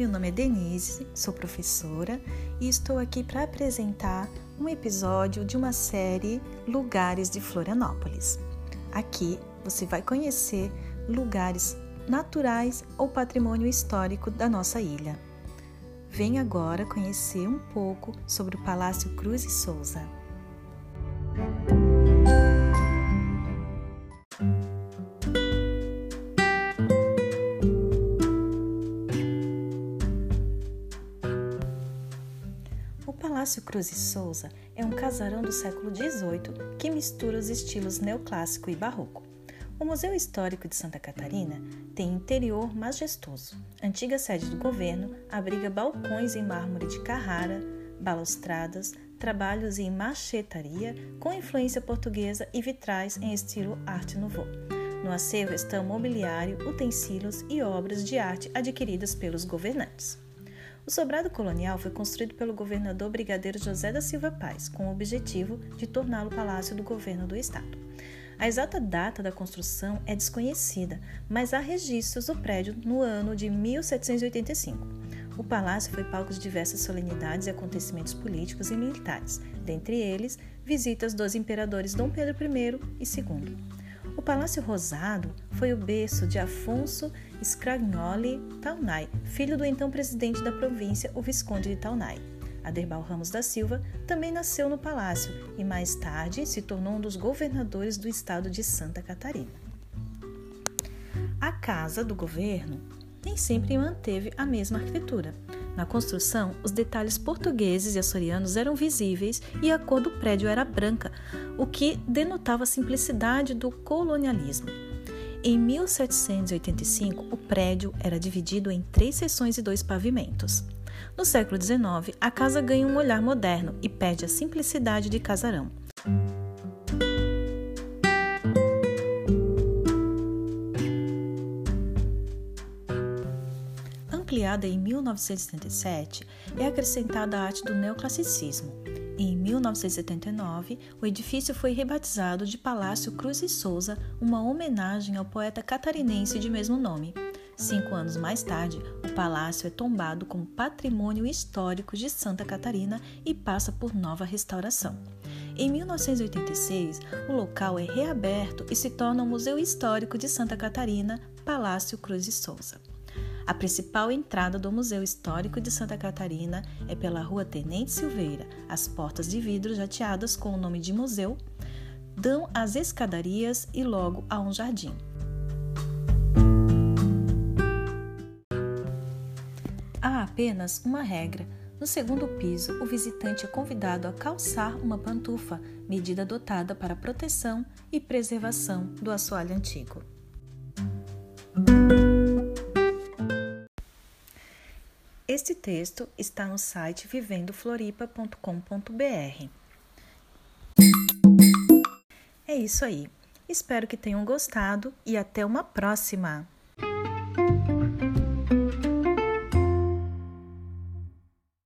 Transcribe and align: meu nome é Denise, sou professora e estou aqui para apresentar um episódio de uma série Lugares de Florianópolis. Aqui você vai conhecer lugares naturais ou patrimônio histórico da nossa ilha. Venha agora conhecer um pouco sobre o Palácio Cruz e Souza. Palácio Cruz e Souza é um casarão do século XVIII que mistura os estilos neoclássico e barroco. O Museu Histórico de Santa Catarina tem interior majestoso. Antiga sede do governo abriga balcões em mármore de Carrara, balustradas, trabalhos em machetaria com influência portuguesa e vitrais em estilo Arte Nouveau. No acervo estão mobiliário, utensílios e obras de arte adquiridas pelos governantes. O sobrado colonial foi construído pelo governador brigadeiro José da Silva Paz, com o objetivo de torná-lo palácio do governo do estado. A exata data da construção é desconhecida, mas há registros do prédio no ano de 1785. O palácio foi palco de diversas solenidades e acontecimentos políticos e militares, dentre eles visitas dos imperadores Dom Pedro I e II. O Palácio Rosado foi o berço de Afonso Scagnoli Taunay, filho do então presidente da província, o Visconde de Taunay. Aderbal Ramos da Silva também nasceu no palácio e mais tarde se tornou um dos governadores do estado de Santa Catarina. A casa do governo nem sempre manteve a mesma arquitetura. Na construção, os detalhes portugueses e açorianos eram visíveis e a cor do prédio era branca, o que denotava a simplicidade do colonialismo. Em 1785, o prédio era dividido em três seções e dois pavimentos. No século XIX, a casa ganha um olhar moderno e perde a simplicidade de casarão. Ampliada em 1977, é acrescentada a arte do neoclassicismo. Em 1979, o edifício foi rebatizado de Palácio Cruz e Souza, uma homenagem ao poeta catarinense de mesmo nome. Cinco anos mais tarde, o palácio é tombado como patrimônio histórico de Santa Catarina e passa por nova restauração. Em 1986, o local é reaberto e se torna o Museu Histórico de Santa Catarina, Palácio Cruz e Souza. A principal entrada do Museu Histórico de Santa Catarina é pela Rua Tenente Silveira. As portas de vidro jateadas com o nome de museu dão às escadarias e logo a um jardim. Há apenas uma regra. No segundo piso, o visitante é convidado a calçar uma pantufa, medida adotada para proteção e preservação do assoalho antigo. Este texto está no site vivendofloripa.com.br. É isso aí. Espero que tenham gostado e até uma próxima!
meu 0.00 0.08
nome 0.08 0.28
é 0.28 0.30
Denise, 0.30 1.06
sou 1.14 1.34
professora 1.34 2.18
e 2.58 2.70
estou 2.70 2.96
aqui 2.96 3.22
para 3.22 3.42
apresentar 3.42 4.26
um 4.58 4.66
episódio 4.66 5.44
de 5.44 5.58
uma 5.58 5.74
série 5.74 6.40
Lugares 6.66 7.28
de 7.28 7.38
Florianópolis. 7.38 8.38
Aqui 8.92 9.38
você 9.62 9.84
vai 9.84 10.00
conhecer 10.00 10.72
lugares 11.06 11.76
naturais 12.08 12.82
ou 12.96 13.08
patrimônio 13.08 13.66
histórico 13.66 14.30
da 14.30 14.48
nossa 14.48 14.80
ilha. 14.80 15.20
Venha 16.08 16.40
agora 16.40 16.86
conhecer 16.86 17.46
um 17.46 17.58
pouco 17.74 18.14
sobre 18.26 18.56
o 18.56 18.64
Palácio 18.64 19.14
Cruz 19.16 19.44
e 19.44 19.50
Souza. 19.50 20.00
Palácio 33.50 33.62
Cruz 33.62 33.90
e 33.90 33.96
Souza 33.96 34.48
é 34.76 34.84
um 34.84 34.90
casarão 34.90 35.42
do 35.42 35.50
século 35.50 35.92
XVIII 35.92 36.76
que 36.78 36.88
mistura 36.88 37.36
os 37.36 37.48
estilos 37.48 37.98
neoclássico 37.98 38.70
e 38.70 38.76
barroco. 38.76 39.24
O 39.76 39.84
Museu 39.84 40.14
Histórico 40.14 40.68
de 40.68 40.76
Santa 40.76 41.00
Catarina 41.00 41.60
tem 41.92 42.12
interior 42.12 42.72
majestoso. 42.72 43.56
Antiga 43.82 44.20
sede 44.20 44.46
do 44.46 44.56
governo 44.56 45.16
abriga 45.28 45.68
balcões 45.68 46.36
em 46.36 46.44
mármore 46.44 46.86
de 46.86 47.02
Carrara, 47.02 47.60
balustradas, 48.00 48.92
trabalhos 49.18 49.80
em 49.80 49.90
machetaria 49.90 50.94
com 51.18 51.32
influência 51.32 51.80
portuguesa 51.80 52.46
e 52.54 52.62
vitrais 52.62 53.16
em 53.16 53.34
estilo 53.34 53.76
Arte 53.84 54.16
Nouveau. 54.16 54.46
No 55.02 55.10
acervo 55.10 55.54
estão 55.54 55.82
mobiliário, 55.82 56.56
utensílios 56.68 57.44
e 57.48 57.60
obras 57.62 58.04
de 58.04 58.16
arte 58.16 58.48
adquiridas 58.54 59.12
pelos 59.12 59.44
governantes. 59.44 60.29
O 60.86 60.90
sobrado 60.90 61.30
colonial 61.30 61.78
foi 61.78 61.90
construído 61.90 62.34
pelo 62.34 62.54
governador 62.54 63.10
brigadeiro 63.10 63.58
José 63.58 63.92
da 63.92 64.00
Silva 64.00 64.30
Paz, 64.30 64.68
com 64.68 64.88
o 64.88 64.92
objetivo 64.92 65.58
de 65.76 65.86
torná-lo 65.86 66.30
palácio 66.30 66.74
do 66.74 66.82
governo 66.82 67.26
do 67.26 67.36
estado. 67.36 67.78
A 68.38 68.48
exata 68.48 68.80
data 68.80 69.22
da 69.22 69.30
construção 69.30 70.00
é 70.06 70.16
desconhecida, 70.16 70.98
mas 71.28 71.52
há 71.52 71.58
registros 71.58 72.26
do 72.26 72.36
prédio 72.36 72.74
no 72.84 73.02
ano 73.02 73.36
de 73.36 73.50
1785. 73.50 74.88
O 75.36 75.44
palácio 75.44 75.92
foi 75.92 76.04
palco 76.04 76.32
de 76.32 76.40
diversas 76.40 76.80
solenidades 76.80 77.46
e 77.46 77.50
acontecimentos 77.50 78.14
políticos 78.14 78.70
e 78.70 78.76
militares, 78.76 79.40
dentre 79.64 79.96
eles 79.96 80.38
visitas 80.64 81.12
dos 81.12 81.34
imperadores 81.34 81.94
Dom 81.94 82.08
Pedro 82.10 82.34
I 82.42 82.80
e 82.98 83.04
II. 83.04 83.56
O 84.16 84.22
Palácio 84.22 84.62
Rosado 84.62 85.34
foi 85.52 85.72
o 85.72 85.76
berço 85.76 86.26
de 86.26 86.38
Afonso 86.38 87.12
Scagnoli 87.42 88.40
Taunay, 88.60 89.08
filho 89.24 89.56
do 89.56 89.64
então 89.64 89.90
presidente 89.90 90.42
da 90.42 90.52
província, 90.52 91.10
o 91.14 91.22
Visconde 91.22 91.70
de 91.70 91.76
Taunay. 91.76 92.18
Aderbal 92.62 93.00
Ramos 93.00 93.30
da 93.30 93.42
Silva 93.42 93.80
também 94.06 94.30
nasceu 94.30 94.68
no 94.68 94.76
palácio 94.76 95.32
e 95.56 95.64
mais 95.64 95.94
tarde 95.94 96.46
se 96.46 96.60
tornou 96.60 96.94
um 96.94 97.00
dos 97.00 97.16
governadores 97.16 97.96
do 97.96 98.08
estado 98.08 98.50
de 98.50 98.62
Santa 98.62 99.00
Catarina. 99.00 99.50
A 101.40 101.52
casa 101.52 102.04
do 102.04 102.14
governo 102.14 102.80
nem 103.24 103.36
sempre 103.36 103.78
manteve 103.78 104.32
a 104.36 104.44
mesma 104.44 104.78
arquitetura. 104.78 105.34
Na 105.76 105.86
construção, 105.86 106.52
os 106.62 106.70
detalhes 106.70 107.16
portugueses 107.16 107.94
e 107.94 107.98
açorianos 107.98 108.56
eram 108.56 108.74
visíveis 108.74 109.40
e 109.62 109.70
a 109.70 109.78
cor 109.78 110.00
do 110.00 110.10
prédio 110.10 110.48
era 110.48 110.64
branca, 110.64 111.10
o 111.56 111.66
que 111.66 111.96
denotava 112.06 112.64
a 112.64 112.66
simplicidade 112.66 113.54
do 113.54 113.70
colonialismo. 113.70 114.68
Em 115.42 115.58
1785, 115.58 117.28
o 117.30 117.36
prédio 117.36 117.94
era 117.98 118.20
dividido 118.20 118.70
em 118.70 118.82
três 118.92 119.14
seções 119.14 119.56
e 119.56 119.62
dois 119.62 119.82
pavimentos. 119.82 120.62
No 121.16 121.24
século 121.24 121.60
XIX, 121.60 122.14
a 122.20 122.30
casa 122.30 122.60
ganha 122.60 122.86
um 122.86 122.96
olhar 122.96 123.22
moderno 123.22 123.74
e 123.80 123.88
perde 123.88 124.24
a 124.24 124.28
simplicidade 124.28 125.08
de 125.08 125.18
casarão. 125.18 125.70
Ampliada 134.30 134.64
em 134.64 134.78
1977, 134.78 136.24
é 136.56 136.64
acrescentada 136.64 137.36
a 137.36 137.42
arte 137.42 137.64
do 137.64 137.74
neoclassicismo. 137.74 138.72
Em 139.18 139.36
1979, 139.36 140.78
o 141.02 141.04
edifício 141.04 141.52
foi 141.52 141.72
rebatizado 141.72 142.46
de 142.46 142.56
Palácio 142.56 143.10
Cruz 143.10 143.42
e 143.42 143.48
Souza, 143.48 143.98
uma 144.20 144.40
homenagem 144.40 145.16
ao 145.16 145.24
poeta 145.24 145.64
catarinense 145.64 146.38
de 146.38 146.48
mesmo 146.48 146.76
nome. 146.76 147.12
Cinco 147.56 147.92
anos 147.92 148.16
mais 148.16 148.40
tarde, 148.44 148.78
o 149.04 149.12
palácio 149.16 149.66
é 149.66 149.70
tombado 149.70 150.24
como 150.24 150.46
patrimônio 150.46 151.26
histórico 151.26 151.96
de 151.96 152.08
Santa 152.08 152.44
Catarina 152.44 153.00
e 153.26 153.34
passa 153.34 153.72
por 153.72 153.92
nova 153.92 154.24
restauração. 154.24 154.96
Em 155.56 155.68
1986, 155.68 157.00
o 157.28 157.32
local 157.32 157.80
é 157.80 157.82
reaberto 157.82 158.64
e 158.70 158.76
se 158.76 158.90
torna 158.90 159.24
o 159.24 159.26
Museu 159.26 159.58
Histórico 159.58 160.16
de 160.16 160.28
Santa 160.28 160.56
Catarina, 160.56 161.20
Palácio 161.44 161.98
Cruz 161.98 162.28
e 162.28 162.32
Souza. 162.32 162.89
A 163.50 163.54
principal 163.54 164.12
entrada 164.12 164.60
do 164.60 164.70
Museu 164.70 165.02
Histórico 165.02 165.60
de 165.60 165.72
Santa 165.72 165.98
Catarina 165.98 166.64
é 166.86 166.94
pela 166.94 167.20
Rua 167.20 167.44
Tenente 167.44 167.90
Silveira. 167.90 168.46
As 168.68 168.86
portas 168.86 169.28
de 169.28 169.40
vidro 169.40 169.74
jateadas 169.74 170.36
com 170.36 170.54
o 170.54 170.56
nome 170.56 170.78
de 170.78 170.92
museu 170.92 171.36
dão 172.14 172.48
às 172.54 172.76
escadarias 172.76 173.66
e 173.74 173.82
logo 173.82 174.24
a 174.30 174.38
um 174.38 174.52
jardim. 174.52 174.94
Há 180.00 180.22
apenas 180.22 180.80
uma 180.84 181.02
regra. 181.02 181.44
No 181.80 181.88
segundo 181.88 182.28
piso, 182.38 182.80
o 182.80 182.86
visitante 182.86 183.46
é 183.46 183.48
convidado 183.48 184.06
a 184.06 184.12
calçar 184.12 184.76
uma 184.76 184.96
pantufa, 184.96 185.60
medida 185.88 186.22
adotada 186.22 186.72
para 186.72 186.94
proteção 186.94 187.66
e 187.90 187.98
preservação 187.98 188.94
do 189.02 189.10
assoalho 189.10 189.56
antigo. 189.56 190.00
Este 195.32 195.54
texto 195.54 196.08
está 196.18 196.44
no 196.44 196.58
site 196.58 197.06
vivendofloripa.com.br. 197.06 199.48
É 202.48 202.54
isso 202.56 202.84
aí. 202.84 203.08
Espero 203.48 203.86
que 203.86 203.96
tenham 203.96 204.24
gostado 204.24 204.92
e 205.06 205.16
até 205.16 205.46
uma 205.46 205.62
próxima! 205.62 206.48